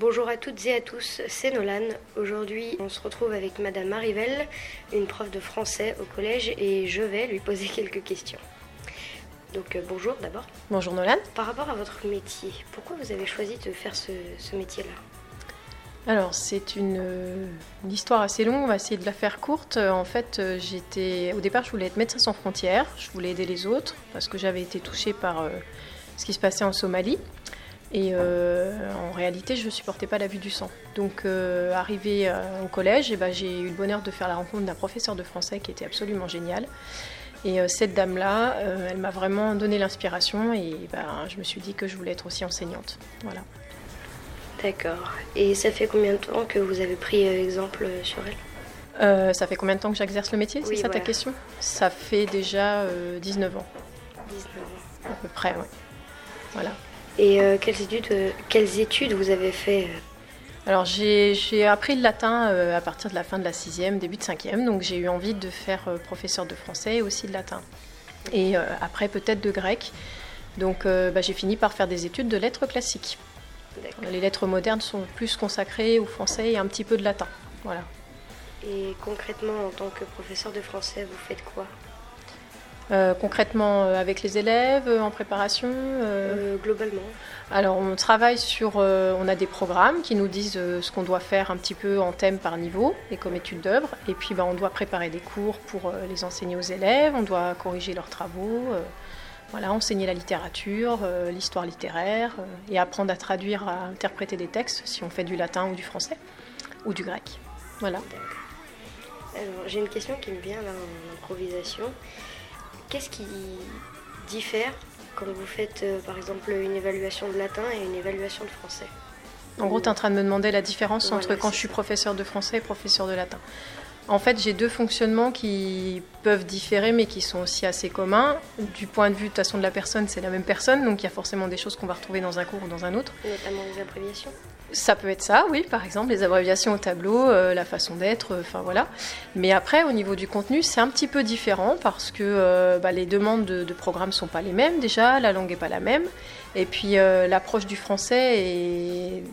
Bonjour 0.00 0.30
à 0.30 0.38
toutes 0.38 0.64
et 0.64 0.74
à 0.76 0.80
tous, 0.80 1.20
c'est 1.28 1.50
Nolan. 1.50 1.82
Aujourd'hui, 2.16 2.74
on 2.80 2.88
se 2.88 2.98
retrouve 3.00 3.32
avec 3.32 3.58
Madame 3.58 3.88
Marivelle, 3.88 4.48
une 4.94 5.06
prof 5.06 5.30
de 5.30 5.40
français 5.40 5.94
au 6.00 6.04
collège, 6.04 6.54
et 6.56 6.86
je 6.86 7.02
vais 7.02 7.26
lui 7.26 7.38
poser 7.38 7.66
quelques 7.74 8.02
questions. 8.02 8.38
Donc 9.52 9.76
euh, 9.76 9.82
bonjour 9.86 10.14
d'abord. 10.22 10.46
Bonjour 10.70 10.94
Nolan. 10.94 11.16
Par 11.34 11.44
rapport 11.44 11.68
à 11.68 11.74
votre 11.74 12.06
métier, 12.06 12.50
pourquoi 12.72 12.96
vous 12.98 13.12
avez 13.12 13.26
choisi 13.26 13.58
de 13.58 13.72
faire 13.72 13.94
ce, 13.94 14.12
ce 14.38 14.56
métier-là? 14.56 14.88
Alors 16.06 16.32
c'est 16.32 16.76
une, 16.76 16.96
euh, 16.98 17.44
une 17.84 17.92
histoire 17.92 18.22
assez 18.22 18.44
longue, 18.46 18.62
on 18.64 18.68
va 18.68 18.76
essayer 18.76 18.96
de 18.96 19.04
la 19.04 19.12
faire 19.12 19.38
courte. 19.38 19.76
Euh, 19.76 19.90
En 19.90 20.06
fait, 20.06 20.40
j'étais 20.58 21.34
au 21.36 21.42
départ, 21.42 21.62
je 21.62 21.72
voulais 21.72 21.84
être 21.88 21.98
médecin 21.98 22.18
sans 22.18 22.32
frontières, 22.32 22.86
je 22.96 23.10
voulais 23.10 23.32
aider 23.32 23.44
les 23.44 23.66
autres 23.66 23.94
parce 24.14 24.28
que 24.28 24.38
j'avais 24.38 24.62
été 24.62 24.80
touchée 24.80 25.12
par 25.12 25.42
euh, 25.42 25.50
ce 26.16 26.24
qui 26.24 26.32
se 26.32 26.38
passait 26.40 26.64
en 26.64 26.72
Somalie. 26.72 27.18
Et 27.92 28.10
euh, 28.12 28.72
en 28.94 29.10
réalité, 29.10 29.56
je 29.56 29.64
ne 29.64 29.70
supportais 29.70 30.06
pas 30.06 30.18
la 30.18 30.28
vue 30.28 30.38
du 30.38 30.50
sang. 30.50 30.70
Donc, 30.94 31.22
euh, 31.24 31.72
arrivé 31.74 32.28
euh, 32.28 32.62
au 32.64 32.68
collège, 32.68 33.10
eh 33.10 33.16
ben, 33.16 33.32
j'ai 33.32 33.60
eu 33.60 33.68
le 33.68 33.74
bonheur 33.74 34.02
de 34.02 34.10
faire 34.12 34.28
la 34.28 34.36
rencontre 34.36 34.64
d'un 34.64 34.74
professeur 34.74 35.16
de 35.16 35.22
français 35.24 35.58
qui 35.58 35.72
était 35.72 35.84
absolument 35.84 36.28
génial. 36.28 36.66
Et 37.44 37.60
euh, 37.60 37.66
cette 37.68 37.94
dame-là, 37.94 38.54
elle 38.90 38.98
m'a 38.98 39.10
vraiment 39.10 39.54
donné 39.54 39.78
l'inspiration 39.78 40.52
et 40.52 40.76
ben, 40.92 41.26
je 41.28 41.38
me 41.38 41.42
suis 41.42 41.60
dit 41.60 41.74
que 41.74 41.88
je 41.88 41.96
voulais 41.96 42.12
être 42.12 42.26
aussi 42.26 42.44
enseignante. 42.44 42.98
Voilà. 43.24 43.40
D'accord. 44.62 45.12
Et 45.34 45.54
ça 45.54 45.70
fait 45.72 45.86
combien 45.86 46.12
de 46.12 46.18
temps 46.18 46.44
que 46.46 46.58
vous 46.58 46.80
avez 46.80 46.96
pris 46.96 47.26
exemple 47.26 47.88
sur 48.02 48.18
elle? 48.26 49.34
Ça 49.34 49.46
fait 49.46 49.56
combien 49.56 49.74
de 49.76 49.80
temps 49.80 49.90
que 49.90 49.96
j'exerce 49.96 50.30
le 50.32 50.38
métier? 50.38 50.60
Oui, 50.60 50.66
C'est 50.68 50.76
ça 50.76 50.88
voilà. 50.88 51.00
ta 51.00 51.06
question? 51.06 51.32
Ça 51.60 51.88
fait 51.88 52.26
déjà 52.26 52.82
euh, 52.82 53.18
19 53.18 53.56
ans, 53.56 53.66
19 54.28 54.46
ans. 54.46 55.08
à 55.10 55.14
peu 55.22 55.28
près, 55.28 55.52
ouais. 55.52 55.64
Voilà. 56.52 56.70
Et 57.18 57.40
euh, 57.40 57.58
quelles, 57.60 57.80
études, 57.82 58.06
euh, 58.12 58.30
quelles 58.48 58.80
études 58.80 59.12
vous 59.12 59.30
avez 59.30 59.52
fait 59.52 59.84
euh, 59.84 60.66
Alors 60.66 60.84
j'ai 60.84 61.66
appris 61.66 61.96
le 61.96 62.02
latin 62.02 62.48
euh, 62.48 62.76
à 62.76 62.80
partir 62.80 63.10
de 63.10 63.14
la 63.14 63.24
fin 63.24 63.38
de 63.38 63.44
la 63.44 63.52
sixième, 63.52 63.98
début 63.98 64.16
de 64.16 64.22
cinquième, 64.22 64.64
donc 64.64 64.82
j'ai 64.82 64.96
eu 64.96 65.08
envie 65.08 65.34
de 65.34 65.50
faire 65.50 65.82
professeur 66.04 66.46
de 66.46 66.54
français 66.54 66.96
et 66.96 67.02
aussi 67.02 67.26
de 67.26 67.32
latin. 67.32 67.60
Et 68.32 68.54
après 68.56 69.08
peut-être 69.08 69.40
de 69.40 69.50
grec. 69.50 69.92
Donc 70.58 70.84
bah, 70.84 71.20
j'ai 71.22 71.32
fini 71.32 71.56
par 71.56 71.72
faire 71.72 71.88
des 71.88 72.04
études 72.06 72.28
de 72.28 72.36
lettres 72.36 72.66
classiques. 72.66 73.18
Les 74.02 74.20
lettres 74.20 74.46
modernes 74.46 74.80
sont 74.80 75.02
plus 75.16 75.36
consacrées 75.36 75.98
au 75.98 76.04
français 76.04 76.52
et 76.52 76.58
un 76.58 76.66
petit 76.66 76.84
peu 76.84 76.96
de 76.96 77.02
latin. 77.02 77.28
Voilà. 77.64 77.82
Et 78.66 78.94
concrètement, 79.02 79.66
en 79.66 79.70
tant 79.70 79.88
que 79.88 80.04
professeur 80.04 80.52
de 80.52 80.60
français, 80.60 81.06
vous 81.10 81.16
faites 81.28 81.42
quoi? 81.54 81.66
Euh, 82.90 83.14
concrètement 83.14 83.84
euh, 83.84 83.94
avec 83.94 84.20
les 84.22 84.36
élèves, 84.36 84.88
euh, 84.88 85.00
en 85.00 85.12
préparation 85.12 85.70
euh, 85.72 86.56
Globalement 86.56 87.02
Alors 87.52 87.76
on 87.76 87.94
travaille 87.94 88.36
sur, 88.36 88.76
on 88.76 89.28
a 89.28 89.36
des 89.36 89.46
programmes 89.46 90.02
qui 90.02 90.16
nous 90.16 90.26
disent 90.26 90.58
ce 90.80 90.90
qu'on 90.90 91.02
doit 91.02 91.20
faire 91.20 91.52
un 91.52 91.56
petit 91.56 91.74
peu 91.74 92.00
en 92.00 92.10
thème 92.10 92.38
par 92.38 92.56
niveau 92.56 92.94
et 93.12 93.16
comme 93.16 93.36
étude 93.36 93.60
d'œuvre. 93.60 93.90
Et 94.08 94.14
puis 94.14 94.34
bah, 94.34 94.44
on 94.44 94.54
doit 94.54 94.70
préparer 94.70 95.08
des 95.08 95.20
cours 95.20 95.58
pour 95.58 95.92
les 96.08 96.24
enseigner 96.24 96.56
aux 96.56 96.60
élèves, 96.60 97.14
on 97.14 97.22
doit 97.22 97.54
corriger 97.54 97.94
leurs 97.94 98.08
travaux, 98.08 98.62
voilà, 99.50 99.72
enseigner 99.72 100.06
la 100.06 100.14
littérature, 100.14 101.00
l'histoire 101.30 101.66
littéraire 101.66 102.32
et 102.70 102.78
apprendre 102.78 103.12
à 103.12 103.16
traduire, 103.16 103.68
à 103.68 103.86
interpréter 103.86 104.36
des 104.36 104.48
textes 104.48 104.82
si 104.84 105.02
on 105.04 105.10
fait 105.10 105.24
du 105.24 105.36
latin 105.36 105.68
ou 105.70 105.74
du 105.74 105.82
français 105.82 106.16
ou 106.84 106.92
du 106.92 107.04
grec. 107.04 107.38
Voilà. 107.80 107.98
Alors, 109.34 109.68
j'ai 109.68 109.78
une 109.78 109.88
question 109.88 110.16
qui 110.20 110.32
me 110.32 110.40
vient 110.40 110.60
là 110.62 110.70
en 110.70 111.14
improvisation. 111.14 111.84
Qu'est-ce 112.90 113.08
qui 113.08 113.24
diffère 114.28 114.72
quand 115.14 115.26
vous 115.26 115.46
faites 115.46 115.82
euh, 115.84 116.00
par 116.00 116.16
exemple 116.16 116.50
une 116.50 116.74
évaluation 116.74 117.28
de 117.28 117.38
latin 117.38 117.62
et 117.72 117.84
une 117.84 117.94
évaluation 117.94 118.44
de 118.44 118.50
français 118.50 118.86
En 119.60 119.66
gros, 119.66 119.80
tu 119.80 119.86
es 119.86 119.88
en 119.88 119.94
train 119.94 120.10
de 120.10 120.16
me 120.16 120.22
demander 120.22 120.50
la 120.50 120.60
différence 120.60 121.08
Voilà, 121.08 121.24
entre 121.24 121.36
quand 121.36 121.52
je 121.52 121.56
suis 121.56 121.68
professeur 121.68 122.14
de 122.14 122.24
français 122.24 122.56
et 122.56 122.60
professeur 122.60 123.06
de 123.06 123.12
latin. 123.12 123.38
En 124.08 124.18
fait, 124.18 124.40
j'ai 124.40 124.54
deux 124.54 124.68
fonctionnements 124.68 125.30
qui 125.30 126.02
peuvent 126.24 126.44
différer, 126.44 126.90
mais 126.90 127.06
qui 127.06 127.20
sont 127.20 127.38
aussi 127.38 127.64
assez 127.64 127.90
communs. 127.90 128.36
Du 128.74 128.88
point 128.88 129.08
de 129.10 129.14
vue 129.14 129.24
de 129.24 129.28
toute 129.28 129.36
façon 129.36 129.56
de 129.56 129.62
la 129.62 129.70
personne, 129.70 130.08
c'est 130.08 130.20
la 130.20 130.30
même 130.30 130.42
personne, 130.42 130.84
donc 130.84 131.00
il 131.00 131.04
y 131.04 131.06
a 131.06 131.10
forcément 131.10 131.46
des 131.46 131.56
choses 131.56 131.76
qu'on 131.76 131.86
va 131.86 131.94
retrouver 131.94 132.20
dans 132.20 132.40
un 132.40 132.44
cours 132.44 132.60
ou 132.64 132.68
dans 132.68 132.84
un 132.84 132.94
autre. 132.94 133.12
Notamment 133.24 133.62
les 133.72 133.80
abréviations 133.80 134.32
Ça 134.72 134.94
peut 134.94 135.08
être 135.08 135.22
ça, 135.22 135.46
oui, 135.50 135.64
par 135.68 135.84
exemple, 135.84 136.10
les 136.10 136.22
abréviations 136.22 136.72
au 136.72 136.78
tableau, 136.78 137.28
euh, 137.28 137.54
la 137.54 137.64
façon 137.64 137.96
d'être, 137.96 138.34
euh, 138.34 138.40
enfin 138.40 138.62
voilà. 138.62 138.86
Mais 139.34 139.50
après, 139.50 139.82
au 139.82 139.90
niveau 139.90 140.14
du 140.14 140.28
contenu, 140.28 140.62
c'est 140.62 140.80
un 140.80 140.88
petit 140.88 141.08
peu 141.08 141.24
différent 141.24 141.76
parce 141.82 142.12
que 142.12 142.22
euh, 142.22 142.78
bah, 142.78 142.92
les 142.92 143.04
demandes 143.04 143.44
de, 143.44 143.64
de 143.64 143.74
programme 143.74 144.12
sont 144.12 144.28
pas 144.28 144.42
les 144.42 144.52
mêmes 144.52 144.78
déjà, 144.78 145.18
la 145.18 145.32
langue 145.32 145.50
est 145.50 145.56
pas 145.56 145.68
la 145.68 145.80
même. 145.80 146.04
Et 146.54 146.66
puis 146.66 146.94
l'approche 146.94 147.64
du 147.64 147.76
français 147.76 148.38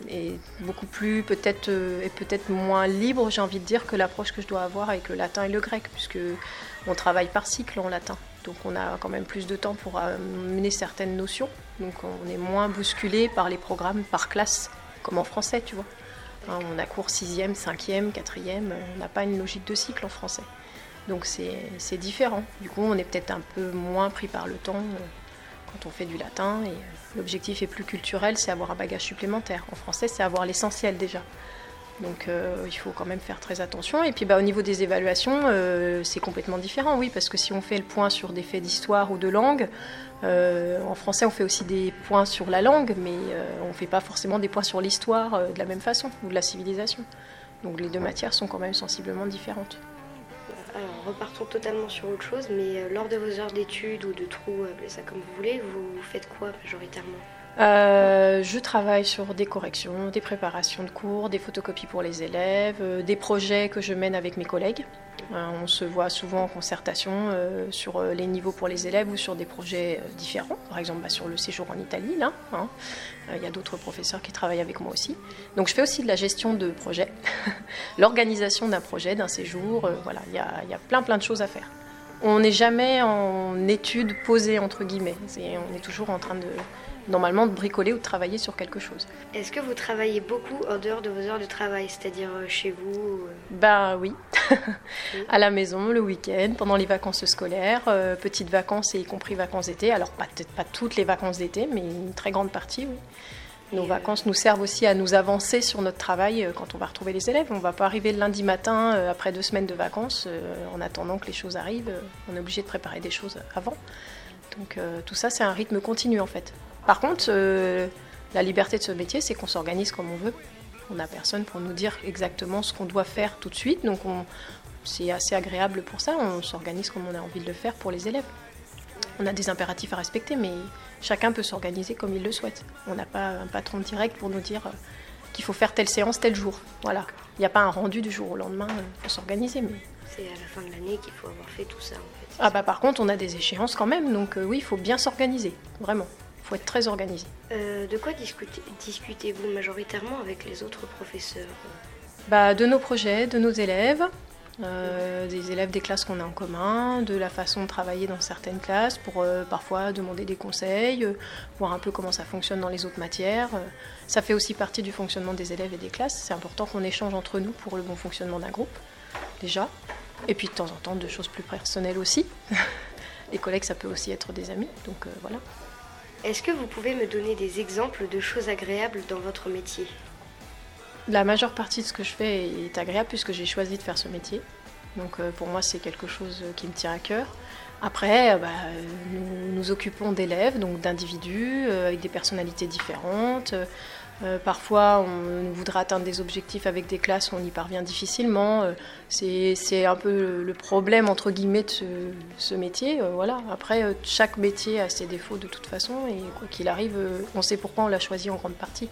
est, 0.08 0.38
beaucoup 0.60 0.86
plus, 0.86 1.24
peut-être, 1.24 1.66
peut-être 2.16 2.48
moins 2.48 2.86
libre, 2.86 3.28
j'ai 3.28 3.40
envie 3.40 3.58
de 3.58 3.64
dire, 3.64 3.86
que 3.86 3.96
l'approche 3.96 4.30
que 4.30 4.40
je 4.40 4.46
dois 4.46 4.62
avoir 4.62 4.88
avec 4.88 5.08
le 5.08 5.16
latin 5.16 5.42
et 5.42 5.48
le 5.48 5.58
grec, 5.58 5.82
puisque 5.92 6.18
on 6.86 6.94
travaille 6.94 7.26
par 7.26 7.48
cycle 7.48 7.80
en 7.80 7.88
latin. 7.88 8.16
Donc 8.44 8.54
on 8.64 8.76
a 8.76 8.98
quand 9.00 9.08
même 9.08 9.24
plus 9.24 9.48
de 9.48 9.56
temps 9.56 9.74
pour 9.74 10.00
mener 10.48 10.70
certaines 10.70 11.16
notions. 11.16 11.48
Donc 11.80 11.94
on 12.04 12.30
est 12.30 12.36
moins 12.36 12.68
bousculé 12.68 13.28
par 13.28 13.48
les 13.48 13.58
programmes 13.58 14.04
par 14.04 14.28
classe 14.28 14.70
comme 15.08 15.18
en 15.18 15.24
français, 15.24 15.62
tu 15.64 15.74
vois. 15.74 15.86
Hein, 16.48 16.58
on 16.72 16.78
a 16.78 16.84
cours 16.84 17.08
6e, 17.08 17.54
5e, 17.54 18.12
4e, 18.12 18.72
on 18.94 18.98
n'a 18.98 19.08
pas 19.08 19.24
une 19.24 19.38
logique 19.38 19.66
de 19.66 19.74
cycle 19.74 20.04
en 20.04 20.10
français. 20.10 20.42
Donc 21.08 21.24
c'est 21.24 21.56
c'est 21.78 21.96
différent. 21.96 22.44
Du 22.60 22.68
coup, 22.68 22.82
on 22.82 22.94
est 22.94 23.04
peut-être 23.04 23.30
un 23.30 23.40
peu 23.54 23.70
moins 23.72 24.10
pris 24.10 24.28
par 24.28 24.46
le 24.46 24.54
temps 24.54 24.76
euh, 24.76 25.06
quand 25.72 25.86
on 25.86 25.90
fait 25.90 26.04
du 26.04 26.18
latin. 26.18 26.62
Et 26.64 26.68
euh, 26.68 27.16
l'objectif 27.16 27.62
est 27.62 27.66
plus 27.66 27.84
culturel, 27.84 28.36
c'est 28.36 28.50
avoir 28.50 28.70
un 28.70 28.74
bagage 28.74 29.02
supplémentaire. 29.02 29.64
En 29.72 29.76
français, 29.76 30.08
c'est 30.08 30.22
avoir 30.22 30.44
l'essentiel 30.44 30.98
déjà. 30.98 31.22
Donc 32.00 32.28
euh, 32.28 32.64
il 32.66 32.76
faut 32.76 32.90
quand 32.90 33.06
même 33.06 33.18
faire 33.18 33.40
très 33.40 33.60
attention. 33.60 34.04
Et 34.04 34.12
puis 34.12 34.24
bah, 34.24 34.38
au 34.38 34.42
niveau 34.42 34.62
des 34.62 34.82
évaluations, 34.82 35.40
euh, 35.44 36.04
c'est 36.04 36.20
complètement 36.20 36.58
différent, 36.58 36.96
oui, 36.96 37.10
parce 37.12 37.28
que 37.28 37.36
si 37.36 37.52
on 37.52 37.60
fait 37.60 37.78
le 37.78 37.84
point 37.84 38.10
sur 38.10 38.32
des 38.32 38.42
faits 38.42 38.62
d'histoire 38.62 39.10
ou 39.10 39.18
de 39.18 39.28
langue, 39.28 39.68
euh, 40.24 40.82
en 40.84 40.94
français 40.94 41.26
on 41.26 41.30
fait 41.30 41.44
aussi 41.44 41.64
des 41.64 41.92
points 42.06 42.24
sur 42.24 42.50
la 42.50 42.62
langue, 42.62 42.94
mais 42.96 43.10
euh, 43.10 43.44
on 43.64 43.68
ne 43.68 43.72
fait 43.72 43.86
pas 43.86 44.00
forcément 44.00 44.38
des 44.38 44.48
points 44.48 44.62
sur 44.62 44.80
l'histoire 44.80 45.34
euh, 45.34 45.48
de 45.48 45.58
la 45.58 45.64
même 45.64 45.80
façon, 45.80 46.10
ou 46.24 46.28
de 46.28 46.34
la 46.34 46.42
civilisation. 46.42 47.04
Donc 47.64 47.80
les 47.80 47.88
deux 47.88 48.00
matières 48.00 48.34
sont 48.34 48.46
quand 48.46 48.60
même 48.60 48.74
sensiblement 48.74 49.26
différentes. 49.26 49.78
Alors, 50.74 51.04
repartons 51.06 51.44
totalement 51.46 51.88
sur 51.88 52.08
autre 52.08 52.22
chose, 52.22 52.48
mais 52.50 52.82
euh, 52.82 52.88
lors 52.92 53.08
de 53.08 53.16
vos 53.16 53.40
heures 53.40 53.50
d'études 53.50 54.04
ou 54.04 54.12
de 54.12 54.24
trous, 54.26 54.64
appelez 54.70 54.88
ça 54.88 55.02
comme 55.02 55.18
vous 55.18 55.34
voulez, 55.36 55.60
vous 55.60 56.00
faites 56.02 56.28
quoi 56.38 56.52
majoritairement? 56.62 57.18
Euh, 57.58 58.42
je 58.44 58.58
travaille 58.60 59.04
sur 59.04 59.34
des 59.34 59.46
corrections, 59.46 60.10
des 60.12 60.20
préparations 60.20 60.84
de 60.84 60.90
cours, 60.90 61.28
des 61.28 61.40
photocopies 61.40 61.86
pour 61.86 62.02
les 62.02 62.22
élèves, 62.22 62.76
euh, 62.80 63.02
des 63.02 63.16
projets 63.16 63.68
que 63.68 63.80
je 63.80 63.94
mène 63.94 64.14
avec 64.14 64.36
mes 64.36 64.44
collègues. 64.44 64.86
Euh, 65.32 65.46
on 65.60 65.66
se 65.66 65.84
voit 65.84 66.08
souvent 66.08 66.44
en 66.44 66.48
concertation 66.48 67.30
sur 67.70 68.00
les 68.00 68.26
niveaux 68.26 68.52
pour 68.52 68.68
les 68.68 68.86
élèves 68.86 69.10
ou 69.10 69.16
sur 69.16 69.34
des 69.34 69.44
projets 69.44 70.00
différents. 70.16 70.56
Par 70.68 70.78
exemple, 70.78 71.00
bah, 71.02 71.08
sur 71.08 71.26
le 71.26 71.36
séjour 71.36 71.66
en 71.70 71.78
Italie, 71.78 72.14
hein. 72.22 72.68
Il 73.34 73.42
y 73.42 73.46
a 73.46 73.50
d'autres 73.50 73.76
professeurs 73.76 74.22
qui 74.22 74.32
travaillent 74.32 74.60
avec 74.60 74.80
moi 74.80 74.92
aussi. 74.92 75.16
Donc, 75.56 75.68
je 75.68 75.74
fais 75.74 75.82
aussi 75.82 76.02
de 76.02 76.06
la 76.06 76.16
gestion 76.16 76.54
de 76.54 76.70
projet, 76.70 77.12
l'organisation 77.98 78.68
d'un 78.68 78.80
projet, 78.80 79.16
d'un 79.16 79.28
séjour. 79.28 79.90
voilà, 80.04 80.20
il 80.28 80.34
y 80.34 80.38
a, 80.38 80.78
plein, 80.88 81.02
plein 81.02 81.18
de 81.18 81.22
choses 81.22 81.42
à 81.42 81.46
faire. 81.46 81.68
On 82.22 82.40
n'est 82.40 82.52
jamais 82.52 83.02
en 83.02 83.68
étude 83.68 84.14
posée, 84.24 84.58
entre 84.58 84.84
guillemets. 84.84 85.16
On 85.36 85.76
est 85.76 85.80
toujours 85.80 86.08
en 86.08 86.18
train 86.18 86.36
de, 86.36 86.46
normalement, 87.08 87.46
de 87.46 87.52
bricoler 87.52 87.92
ou 87.92 87.98
de 87.98 88.02
travailler 88.02 88.38
sur 88.38 88.56
quelque 88.56 88.78
chose. 88.78 89.06
Est-ce 89.34 89.50
que 89.50 89.60
vous 89.60 89.74
travaillez 89.74 90.20
beaucoup 90.20 90.60
en 90.68 90.78
dehors 90.78 91.02
de 91.02 91.10
vos 91.10 91.20
heures 91.20 91.38
de 91.38 91.44
travail, 91.44 91.88
c'est-à-dire 91.88 92.30
euh, 92.34 92.44
chez 92.48 92.70
vous 92.70 92.98
euh, 92.98 93.32
Ben 93.50 93.96
oui, 93.96 94.12
à 95.28 95.38
la 95.38 95.50
maison, 95.50 95.88
le 95.88 96.00
week-end, 96.00 96.52
pendant 96.56 96.76
les 96.76 96.86
vacances 96.86 97.24
scolaires, 97.24 97.82
euh, 97.88 98.14
petites 98.16 98.50
vacances 98.50 98.94
et 98.94 99.00
y 99.00 99.04
compris 99.04 99.34
vacances 99.34 99.66
d'été. 99.66 99.90
Alors 99.90 100.10
peut-être 100.10 100.50
pas 100.50 100.64
toutes 100.64 100.96
les 100.96 101.04
vacances 101.04 101.38
d'été, 101.38 101.68
mais 101.72 101.80
une 101.80 102.12
très 102.14 102.30
grande 102.30 102.50
partie, 102.50 102.86
oui. 102.86 102.96
Nos 103.70 103.84
vacances 103.84 104.24
nous 104.24 104.32
servent 104.32 104.62
aussi 104.62 104.86
à 104.86 104.94
nous 104.94 105.12
avancer 105.12 105.60
sur 105.60 105.82
notre 105.82 105.98
travail 105.98 106.48
quand 106.54 106.74
on 106.74 106.78
va 106.78 106.86
retrouver 106.86 107.12
les 107.12 107.28
élèves. 107.28 107.48
On 107.50 107.56
ne 107.56 107.60
va 107.60 107.74
pas 107.74 107.84
arriver 107.84 108.12
le 108.12 108.18
lundi 108.18 108.42
matin 108.42 108.92
après 109.10 109.30
deux 109.30 109.42
semaines 109.42 109.66
de 109.66 109.74
vacances 109.74 110.26
en 110.74 110.80
attendant 110.80 111.18
que 111.18 111.26
les 111.26 111.34
choses 111.34 111.58
arrivent. 111.58 111.92
On 112.32 112.36
est 112.36 112.38
obligé 112.38 112.62
de 112.62 112.66
préparer 112.66 113.00
des 113.00 113.10
choses 113.10 113.36
avant. 113.54 113.76
Donc 114.56 114.78
tout 115.04 115.14
ça, 115.14 115.28
c'est 115.28 115.44
un 115.44 115.52
rythme 115.52 115.82
continu 115.82 116.18
en 116.18 116.26
fait. 116.26 116.54
Par 116.88 117.00
contre, 117.00 117.26
euh, 117.28 117.86
la 118.32 118.42
liberté 118.42 118.78
de 118.78 118.82
ce 118.82 118.92
métier, 118.92 119.20
c'est 119.20 119.34
qu'on 119.34 119.46
s'organise 119.46 119.92
comme 119.92 120.10
on 120.10 120.16
veut. 120.16 120.32
On 120.90 120.94
n'a 120.94 121.06
personne 121.06 121.44
pour 121.44 121.60
nous 121.60 121.74
dire 121.74 121.94
exactement 122.02 122.62
ce 122.62 122.72
qu'on 122.72 122.86
doit 122.86 123.04
faire 123.04 123.36
tout 123.36 123.50
de 123.50 123.54
suite. 123.54 123.84
Donc 123.84 124.06
on- 124.06 124.24
c'est 124.84 125.10
assez 125.10 125.34
agréable 125.34 125.82
pour 125.82 126.00
ça. 126.00 126.16
On 126.18 126.40
s'organise 126.40 126.88
comme 126.88 127.02
on 127.06 127.14
a 127.14 127.20
envie 127.20 127.40
de 127.40 127.46
le 127.46 127.52
faire 127.52 127.74
pour 127.74 127.90
les 127.90 128.08
élèves. 128.08 128.24
On 129.20 129.26
a 129.26 129.34
des 129.34 129.50
impératifs 129.50 129.92
à 129.92 129.96
respecter, 129.96 130.34
mais 130.34 130.50
chacun 131.02 131.30
peut 131.30 131.42
s'organiser 131.42 131.94
comme 131.94 132.16
il 132.16 132.22
le 132.22 132.32
souhaite. 132.32 132.64
On 132.86 132.94
n'a 132.94 133.04
pas 133.04 133.26
un 133.42 133.46
patron 133.48 133.80
direct 133.80 134.16
pour 134.16 134.30
nous 134.30 134.40
dire 134.40 134.66
euh, 134.66 134.70
qu'il 135.34 135.44
faut 135.44 135.52
faire 135.52 135.74
telle 135.74 135.90
séance 135.90 136.18
tel 136.20 136.34
jour. 136.34 136.58
Voilà. 136.84 137.06
Il 137.36 137.40
n'y 137.42 137.46
a 137.46 137.50
pas 137.50 137.60
un 137.60 137.70
rendu 137.70 138.00
du 138.00 138.10
jour 138.10 138.30
au 138.30 138.36
lendemain. 138.36 138.68
Il 138.70 139.02
faut 139.02 139.10
s'organiser. 139.10 139.60
Mais... 139.60 139.78
C'est 140.16 140.22
à 140.22 140.30
la 140.40 140.46
fin 140.54 140.62
de 140.62 140.70
l'année 140.72 140.98
qu'il 141.04 141.12
faut 141.12 141.28
avoir 141.28 141.50
fait 141.50 141.64
tout 141.64 141.82
ça 141.82 141.96
en 141.96 141.98
fait. 141.98 142.34
Ah 142.38 142.48
bah 142.48 142.62
par 142.62 142.80
contre, 142.80 143.02
on 143.02 143.10
a 143.10 143.16
des 143.16 143.36
échéances 143.36 143.76
quand 143.76 143.84
même. 143.84 144.10
Donc 144.10 144.38
euh, 144.38 144.44
oui, 144.44 144.56
il 144.56 144.64
faut 144.64 144.78
bien 144.78 144.96
s'organiser. 144.96 145.52
Vraiment. 145.80 146.06
Il 146.48 146.52
faut 146.52 146.54
être 146.54 146.64
très 146.64 146.88
organisé. 146.88 147.26
de 147.50 147.96
quoi 147.98 148.12
discutez-vous 148.80 149.48
majoritairement 149.52 150.18
avec 150.20 150.46
les 150.46 150.62
autres 150.62 150.86
professeurs 150.86 151.46
bah, 152.28 152.54
De 152.54 152.64
nos 152.64 152.78
projets, 152.78 153.26
de 153.26 153.38
nos 153.38 153.50
élèves, 153.50 154.08
euh, 154.64 155.28
des 155.28 155.52
élèves 155.52 155.70
des 155.70 155.80
classes 155.80 156.04
qu'on 156.04 156.18
a 156.18 156.24
en 156.24 156.32
commun, 156.32 157.02
de 157.02 157.14
la 157.14 157.28
façon 157.28 157.62
de 157.62 157.68
travailler 157.68 158.08
dans 158.08 158.20
certaines 158.20 158.58
classes 158.58 158.98
pour 158.98 159.22
euh, 159.22 159.44
parfois 159.44 159.92
demander 159.92 160.24
des 160.24 160.34
conseils, 160.34 161.04
euh, 161.04 161.12
voir 161.60 161.72
un 161.72 161.78
peu 161.78 161.92
comment 161.92 162.10
ça 162.10 162.24
fonctionne 162.24 162.60
dans 162.60 162.68
les 162.68 162.84
autres 162.84 162.98
matières. 162.98 163.50
ça 164.08 164.20
fait 164.20 164.34
aussi 164.34 164.54
partie 164.54 164.82
du 164.82 164.90
fonctionnement 164.90 165.32
des 165.32 165.52
élèves 165.52 165.74
et 165.74 165.76
des 165.76 165.90
classes. 165.90 166.20
C'est 166.24 166.34
important 166.34 166.66
qu'on 166.66 166.82
échange 166.82 167.14
entre 167.14 167.38
nous 167.38 167.52
pour 167.52 167.76
le 167.76 167.82
bon 167.82 167.94
fonctionnement 167.94 168.40
d'un 168.40 168.50
groupe, 168.50 168.76
déjà. 169.40 169.68
Et 170.26 170.34
puis 170.34 170.48
de 170.48 170.52
temps 170.52 170.64
en 170.64 170.80
temps, 170.82 170.96
de 170.96 171.06
choses 171.06 171.28
plus 171.28 171.44
personnelles 171.44 171.98
aussi. 171.98 172.26
les 173.32 173.38
collègues, 173.38 173.64
ça 173.64 173.76
peut 173.76 173.88
aussi 173.88 174.10
être 174.10 174.32
des 174.32 174.50
amis, 174.50 174.68
donc 174.86 175.06
voilà. 175.22 175.38
Est-ce 176.24 176.42
que 176.42 176.50
vous 176.50 176.66
pouvez 176.66 176.94
me 176.94 177.06
donner 177.06 177.36
des 177.36 177.60
exemples 177.60 178.08
de 178.08 178.18
choses 178.18 178.48
agréables 178.48 179.02
dans 179.08 179.20
votre 179.20 179.48
métier? 179.48 179.86
La 181.06 181.22
majeure 181.22 181.54
partie 181.54 181.82
de 181.82 181.86
ce 181.86 181.92
que 181.92 182.02
je 182.02 182.10
fais 182.10 182.48
est 182.48 182.76
agréable 182.76 183.08
puisque 183.08 183.32
j'ai 183.32 183.46
choisi 183.46 183.76
de 183.78 183.82
faire 183.82 183.96
ce 183.96 184.08
métier. 184.08 184.42
Donc 184.96 185.20
euh, 185.20 185.30
pour 185.30 185.46
moi, 185.46 185.62
c'est 185.62 185.78
quelque 185.78 186.08
chose 186.08 186.42
qui 186.56 186.66
me 186.66 186.72
tient 186.72 186.92
à 186.92 186.98
cœur. 186.98 187.26
Après, 187.80 188.34
euh, 188.34 188.38
bah, 188.38 188.48
nous 189.12 189.52
nous 189.52 189.70
occupons 189.70 190.10
d'élèves, 190.10 190.58
donc 190.58 190.80
d'individus 190.80 191.66
euh, 191.68 191.88
avec 191.88 192.00
des 192.00 192.08
personnalités 192.08 192.66
différentes. 192.66 193.54
Parfois, 194.44 195.04
on 195.06 195.50
voudrait 195.52 195.80
atteindre 195.80 196.04
des 196.04 196.20
objectifs 196.20 196.66
avec 196.66 196.86
des 196.86 196.98
classes 196.98 197.32
où 197.32 197.36
on 197.36 197.44
y 197.44 197.50
parvient 197.50 197.82
difficilement. 197.82 198.64
c'est 199.08 199.84
un 199.86 199.96
peu 199.96 200.42
le 200.42 200.54
problème, 200.54 201.08
entre 201.08 201.30
guillemets, 201.30 201.62
de 201.62 201.70
ce, 201.70 201.84
ce 202.36 202.54
métier. 202.54 203.00
voilà. 203.14 203.38
Après, 203.50 203.96
chaque 204.02 204.36
métier 204.36 204.80
a 204.80 204.88
ses 204.88 205.06
défauts 205.06 205.36
de 205.36 205.46
toute 205.46 205.66
façon, 205.66 206.06
et 206.08 206.20
quoi 206.38 206.48
qu'il 206.48 206.68
arrive, 206.68 206.96
on 207.34 207.42
sait 207.42 207.56
pourquoi 207.56 207.84
on 207.84 207.88
l'a 207.88 208.00
choisi 208.00 208.30
en 208.30 208.36
grande 208.36 208.54
partie. 208.54 208.88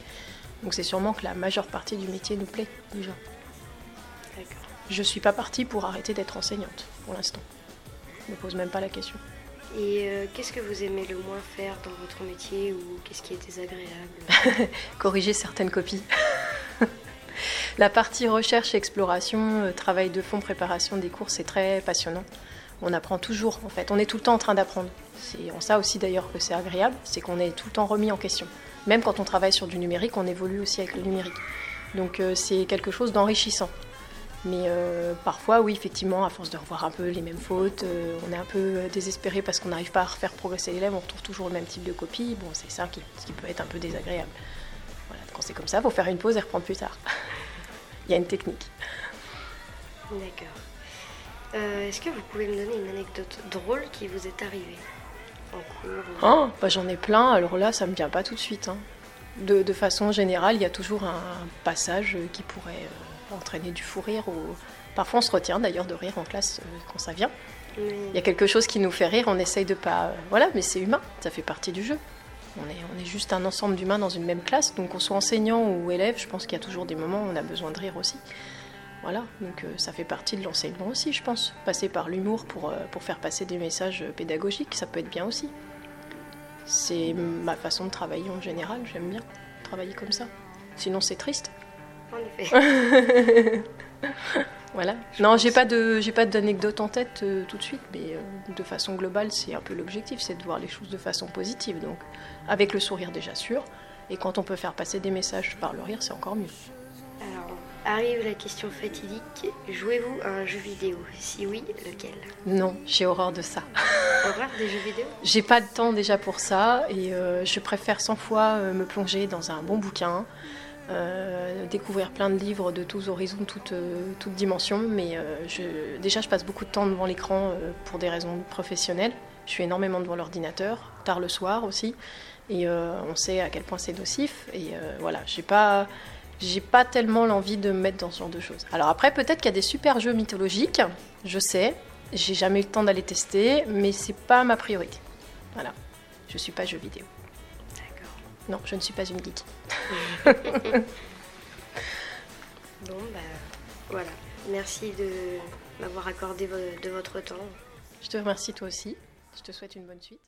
Donc 0.62 0.74
c'est 0.74 0.82
sûrement 0.82 1.12
que 1.12 1.24
la 1.24 1.34
majeure 1.34 1.66
partie 1.66 1.96
du 1.96 2.08
métier 2.08 2.36
nous 2.36 2.46
plaît 2.46 2.66
déjà. 2.94 3.12
Je 4.88 4.98
ne 4.98 5.04
suis 5.04 5.20
pas 5.20 5.32
partie 5.32 5.64
pour 5.64 5.84
arrêter 5.84 6.14
d'être 6.14 6.36
enseignante 6.36 6.86
pour 7.04 7.14
l'instant. 7.14 7.40
Je 8.20 8.32
ne 8.32 8.36
me 8.36 8.40
pose 8.40 8.54
même 8.54 8.68
pas 8.68 8.80
la 8.80 8.88
question. 8.88 9.16
Et 9.78 10.08
euh, 10.08 10.24
qu'est-ce 10.32 10.54
que 10.54 10.60
vous 10.60 10.82
aimez 10.82 11.04
le 11.06 11.16
moins 11.16 11.38
faire 11.54 11.76
dans 11.84 11.90
votre 12.00 12.22
métier 12.22 12.72
ou 12.72 12.98
qu'est-ce 13.04 13.22
qui 13.22 13.34
est 13.34 13.44
désagréable 13.44 14.70
Corriger 14.98 15.34
certaines 15.34 15.70
copies. 15.70 16.02
la 17.78 17.90
partie 17.90 18.26
recherche, 18.26 18.74
exploration, 18.74 19.64
euh, 19.64 19.72
travail 19.72 20.08
de 20.08 20.22
fond, 20.22 20.40
préparation 20.40 20.96
des 20.96 21.08
cours, 21.08 21.28
c'est 21.28 21.44
très 21.44 21.82
passionnant. 21.84 22.24
On 22.80 22.94
apprend 22.94 23.18
toujours 23.18 23.60
en 23.66 23.68
fait, 23.68 23.90
on 23.90 23.98
est 23.98 24.06
tout 24.06 24.16
le 24.16 24.22
temps 24.22 24.34
en 24.34 24.38
train 24.38 24.54
d'apprendre. 24.54 24.88
C'est 25.18 25.50
en 25.50 25.60
ça 25.60 25.78
aussi 25.78 25.98
d'ailleurs 25.98 26.32
que 26.32 26.38
c'est 26.38 26.54
agréable, 26.54 26.94
c'est 27.04 27.20
qu'on 27.20 27.38
est 27.38 27.54
tout 27.54 27.66
le 27.66 27.72
temps 27.72 27.86
remis 27.86 28.10
en 28.10 28.16
question. 28.16 28.46
Même 28.86 29.02
quand 29.02 29.20
on 29.20 29.24
travaille 29.24 29.52
sur 29.52 29.66
du 29.66 29.78
numérique, 29.78 30.16
on 30.16 30.26
évolue 30.26 30.60
aussi 30.60 30.80
avec 30.80 30.94
le 30.94 31.02
numérique. 31.02 31.34
Donc 31.94 32.20
euh, 32.20 32.34
c'est 32.34 32.64
quelque 32.64 32.90
chose 32.90 33.12
d'enrichissant. 33.12 33.68
Mais 34.46 34.64
euh, 34.66 35.14
parfois, 35.24 35.60
oui, 35.60 35.72
effectivement, 35.72 36.24
à 36.24 36.30
force 36.30 36.50
de 36.50 36.56
revoir 36.56 36.84
un 36.84 36.90
peu 36.90 37.08
les 37.08 37.20
mêmes 37.20 37.38
fautes, 37.38 37.82
euh, 37.82 38.16
on 38.28 38.32
est 38.32 38.36
un 38.36 38.44
peu 38.44 38.82
désespéré 38.92 39.42
parce 39.42 39.58
qu'on 39.58 39.70
n'arrive 39.70 39.90
pas 39.90 40.02
à 40.02 40.04
refaire 40.04 40.32
progresser 40.32 40.72
l'élève, 40.72 40.94
on 40.94 41.00
retrouve 41.00 41.22
toujours 41.22 41.48
le 41.48 41.54
même 41.54 41.64
type 41.64 41.82
de 41.82 41.92
copie. 41.92 42.36
Bon, 42.38 42.48
c'est 42.52 42.70
ça 42.70 42.86
qui, 42.86 43.00
qui, 43.24 43.32
peut 43.32 43.48
être 43.48 43.60
un 43.60 43.66
peu 43.66 43.78
désagréable. 43.78 44.30
Voilà, 45.08 45.22
quand 45.32 45.42
c'est 45.42 45.52
comme 45.52 45.66
ça, 45.66 45.78
il 45.78 45.82
faut 45.82 45.90
faire 45.90 46.06
une 46.06 46.18
pause 46.18 46.36
et 46.36 46.40
reprendre 46.40 46.64
plus 46.64 46.76
tard. 46.76 46.96
il 48.08 48.12
y 48.12 48.14
a 48.14 48.18
une 48.18 48.26
technique. 48.26 48.66
D'accord. 50.10 50.48
Est-ce 51.54 52.02
que 52.02 52.10
vous 52.10 52.20
pouvez 52.30 52.46
me 52.46 52.54
donner 52.54 52.76
une 52.76 52.88
anecdote 52.90 53.38
drôle 53.50 53.82
qui 53.90 54.06
vous 54.08 54.26
est 54.26 54.42
arrivée 54.42 54.76
Oh, 56.22 56.48
bah, 56.60 56.68
j'en 56.68 56.86
ai 56.88 56.96
plein, 56.96 57.32
alors 57.32 57.56
là, 57.56 57.72
ça 57.72 57.86
me 57.86 57.94
vient 57.94 58.08
pas 58.08 58.22
tout 58.22 58.34
de 58.34 58.40
suite. 58.40 58.68
Hein. 58.68 58.76
De, 59.38 59.72
façon 59.72 60.12
générale, 60.12 60.56
il 60.56 60.62
y 60.62 60.64
a 60.64 60.70
toujours 60.70 61.04
un 61.04 61.46
passage 61.64 62.16
qui 62.32 62.42
pourrait 62.42 62.72
euh, 62.72 63.15
entraîner 63.34 63.70
du 63.70 63.82
fou 63.82 64.00
rire. 64.00 64.28
Ou... 64.28 64.54
Parfois, 64.94 65.18
on 65.18 65.22
se 65.22 65.30
retient 65.30 65.58
d'ailleurs 65.58 65.86
de 65.86 65.94
rire 65.94 66.18
en 66.18 66.24
classe 66.24 66.60
euh, 66.60 66.78
quand 66.92 66.98
ça 66.98 67.12
vient. 67.12 67.30
Il 67.78 68.14
y 68.14 68.18
a 68.18 68.22
quelque 68.22 68.46
chose 68.46 68.66
qui 68.66 68.78
nous 68.78 68.90
fait 68.90 69.06
rire, 69.06 69.24
on 69.26 69.38
essaye 69.38 69.64
de 69.64 69.74
pas. 69.74 70.06
Euh, 70.06 70.12
voilà, 70.30 70.48
mais 70.54 70.62
c'est 70.62 70.80
humain, 70.80 71.00
ça 71.20 71.30
fait 71.30 71.42
partie 71.42 71.72
du 71.72 71.82
jeu. 71.82 71.98
On 72.58 72.70
est, 72.70 72.76
on 72.94 72.98
est 72.98 73.04
juste 73.04 73.34
un 73.34 73.44
ensemble 73.44 73.76
d'humains 73.76 73.98
dans 73.98 74.08
une 74.08 74.24
même 74.24 74.40
classe, 74.40 74.74
donc 74.74 74.90
qu'on 74.90 74.98
soit 74.98 75.16
enseignant 75.16 75.62
ou 75.62 75.90
élève, 75.90 76.18
je 76.18 76.26
pense 76.26 76.46
qu'il 76.46 76.58
y 76.58 76.60
a 76.60 76.64
toujours 76.64 76.86
des 76.86 76.94
moments 76.94 77.22
où 77.22 77.26
on 77.30 77.36
a 77.36 77.42
besoin 77.42 77.70
de 77.70 77.78
rire 77.78 77.96
aussi. 77.98 78.16
Voilà, 79.02 79.24
donc 79.42 79.64
euh, 79.64 79.68
ça 79.76 79.92
fait 79.92 80.04
partie 80.04 80.38
de 80.38 80.42
l'enseignement 80.42 80.86
aussi, 80.86 81.12
je 81.12 81.22
pense. 81.22 81.52
Passer 81.66 81.90
par 81.90 82.08
l'humour 82.08 82.46
pour, 82.46 82.70
euh, 82.70 82.76
pour 82.90 83.02
faire 83.02 83.18
passer 83.18 83.44
des 83.44 83.58
messages 83.58 84.04
pédagogiques, 84.16 84.74
ça 84.74 84.86
peut 84.86 85.00
être 85.00 85.10
bien 85.10 85.26
aussi. 85.26 85.50
C'est 86.64 87.14
ma 87.14 87.56
façon 87.56 87.84
de 87.84 87.90
travailler 87.90 88.30
en 88.30 88.40
général, 88.40 88.80
j'aime 88.90 89.10
bien 89.10 89.20
travailler 89.62 89.92
comme 89.92 90.12
ça. 90.12 90.26
Sinon 90.76 91.00
c'est 91.00 91.16
triste. 91.16 91.50
En 92.12 92.42
effet. 92.42 93.62
voilà. 94.74 94.96
non, 95.20 95.36
j'ai 95.36 95.50
pas 95.50 95.64
de 95.64 96.00
j'ai 96.00 96.12
pas 96.12 96.26
d'anecdote 96.26 96.80
en 96.80 96.88
tête 96.88 97.20
euh, 97.22 97.44
tout 97.48 97.56
de 97.56 97.62
suite, 97.62 97.80
mais 97.92 98.16
de 98.54 98.62
façon 98.62 98.94
globale, 98.94 99.32
c'est 99.32 99.54
un 99.54 99.60
peu 99.60 99.74
l'objectif, 99.74 100.20
c'est 100.20 100.36
de 100.36 100.42
voir 100.42 100.58
les 100.58 100.68
choses 100.68 100.90
de 100.90 100.98
façon 100.98 101.26
positive. 101.26 101.78
Donc, 101.80 101.98
avec 102.48 102.72
le 102.72 102.80
sourire 102.80 103.10
déjà 103.10 103.34
sûr, 103.34 103.64
et 104.10 104.16
quand 104.16 104.38
on 104.38 104.42
peut 104.42 104.56
faire 104.56 104.74
passer 104.74 105.00
des 105.00 105.10
messages 105.10 105.56
par 105.60 105.72
le 105.72 105.82
rire, 105.82 105.98
c'est 106.02 106.12
encore 106.12 106.36
mieux. 106.36 106.46
Arrive 107.88 108.24
la 108.24 108.34
question 108.34 108.68
fatidique. 108.68 109.52
Jouez-vous 109.68 110.20
à 110.24 110.28
un 110.28 110.44
jeu 110.44 110.58
vidéo? 110.58 110.98
Si 111.20 111.46
oui, 111.46 111.62
lequel? 111.86 112.10
Non, 112.44 112.76
j'ai 112.84 113.06
horreur 113.06 113.30
de 113.30 113.42
ça. 113.42 113.62
Horreur 114.28 114.48
des 114.58 114.68
jeux 114.68 114.80
vidéo? 114.84 115.04
J'ai 115.22 115.40
pas 115.42 115.60
le 115.60 115.66
temps 115.72 115.92
déjà 115.92 116.18
pour 116.18 116.40
ça 116.40 116.84
et 116.88 117.14
euh, 117.14 117.44
je 117.44 117.60
préfère 117.60 118.00
100 118.00 118.16
fois 118.16 118.56
euh, 118.56 118.72
me 118.72 118.84
plonger 118.84 119.28
dans 119.28 119.52
un 119.52 119.62
bon 119.62 119.78
bouquin, 119.78 120.24
euh, 120.90 121.66
découvrir 121.66 122.10
plein 122.10 122.30
de 122.30 122.36
livres 122.36 122.72
de 122.72 122.82
tous 122.84 123.08
horizons, 123.08 123.44
toutes, 123.46 123.74
toutes 124.18 124.34
dimensions. 124.34 124.78
Mais 124.78 125.18
je, 125.48 125.98
déjà, 126.00 126.20
je 126.20 126.28
passe 126.28 126.44
beaucoup 126.44 126.64
de 126.64 126.70
temps 126.70 126.86
devant 126.86 127.06
l'écran 127.06 127.52
pour 127.84 127.98
des 127.98 128.08
raisons 128.08 128.38
professionnelles. 128.50 129.12
Je 129.46 129.52
suis 129.52 129.64
énormément 129.64 130.00
devant 130.00 130.16
l'ordinateur, 130.16 130.92
tard 131.04 131.20
le 131.20 131.28
soir 131.28 131.64
aussi. 131.64 131.94
Et 132.48 132.68
on 132.68 133.16
sait 133.16 133.40
à 133.40 133.50
quel 133.50 133.62
point 133.62 133.78
c'est 133.78 133.98
nocif. 133.98 134.48
Et 134.54 134.72
voilà, 135.00 135.20
j'ai 135.26 135.42
pas 135.42 135.86
j'ai 136.38 136.60
pas 136.60 136.84
tellement 136.84 137.26
l'envie 137.26 137.56
de 137.56 137.70
me 137.70 137.80
mettre 137.80 137.98
dans 137.98 138.10
ce 138.10 138.18
genre 138.18 138.28
de 138.28 138.40
choses. 138.40 138.66
Alors 138.72 138.88
après, 138.88 139.12
peut-être 139.12 139.38
qu'il 139.38 139.46
y 139.46 139.48
a 139.48 139.52
des 139.52 139.62
super 139.62 140.00
jeux 140.00 140.12
mythologiques, 140.12 140.82
je 141.24 141.38
sais, 141.38 141.74
j'ai 142.12 142.34
jamais 142.34 142.60
eu 142.60 142.62
le 142.62 142.68
temps 142.68 142.84
d'aller 142.84 143.02
tester, 143.02 143.64
mais 143.68 143.92
c'est 143.92 144.16
pas 144.16 144.44
ma 144.44 144.56
priorité. 144.56 144.98
Voilà, 145.54 145.72
je 146.28 146.38
suis 146.38 146.52
pas 146.52 146.64
jeu 146.64 146.78
vidéo. 146.78 147.04
Non, 148.48 148.60
je 148.64 148.74
ne 148.76 148.80
suis 148.80 148.92
pas 148.92 149.04
une 149.04 149.22
geek. 149.22 149.44
bon, 150.24 150.32
bah 153.12 153.20
voilà. 153.90 154.10
Merci 154.48 154.92
de 154.92 155.10
m'avoir 155.80 156.06
accordé 156.06 156.46
de 156.46 156.90
votre 156.90 157.20
temps. 157.20 157.34
Je 158.02 158.08
te 158.08 158.16
remercie 158.16 158.52
toi 158.52 158.68
aussi. 158.68 158.96
Je 159.36 159.42
te 159.42 159.52
souhaite 159.52 159.74
une 159.74 159.86
bonne 159.86 160.00
suite. 160.00 160.20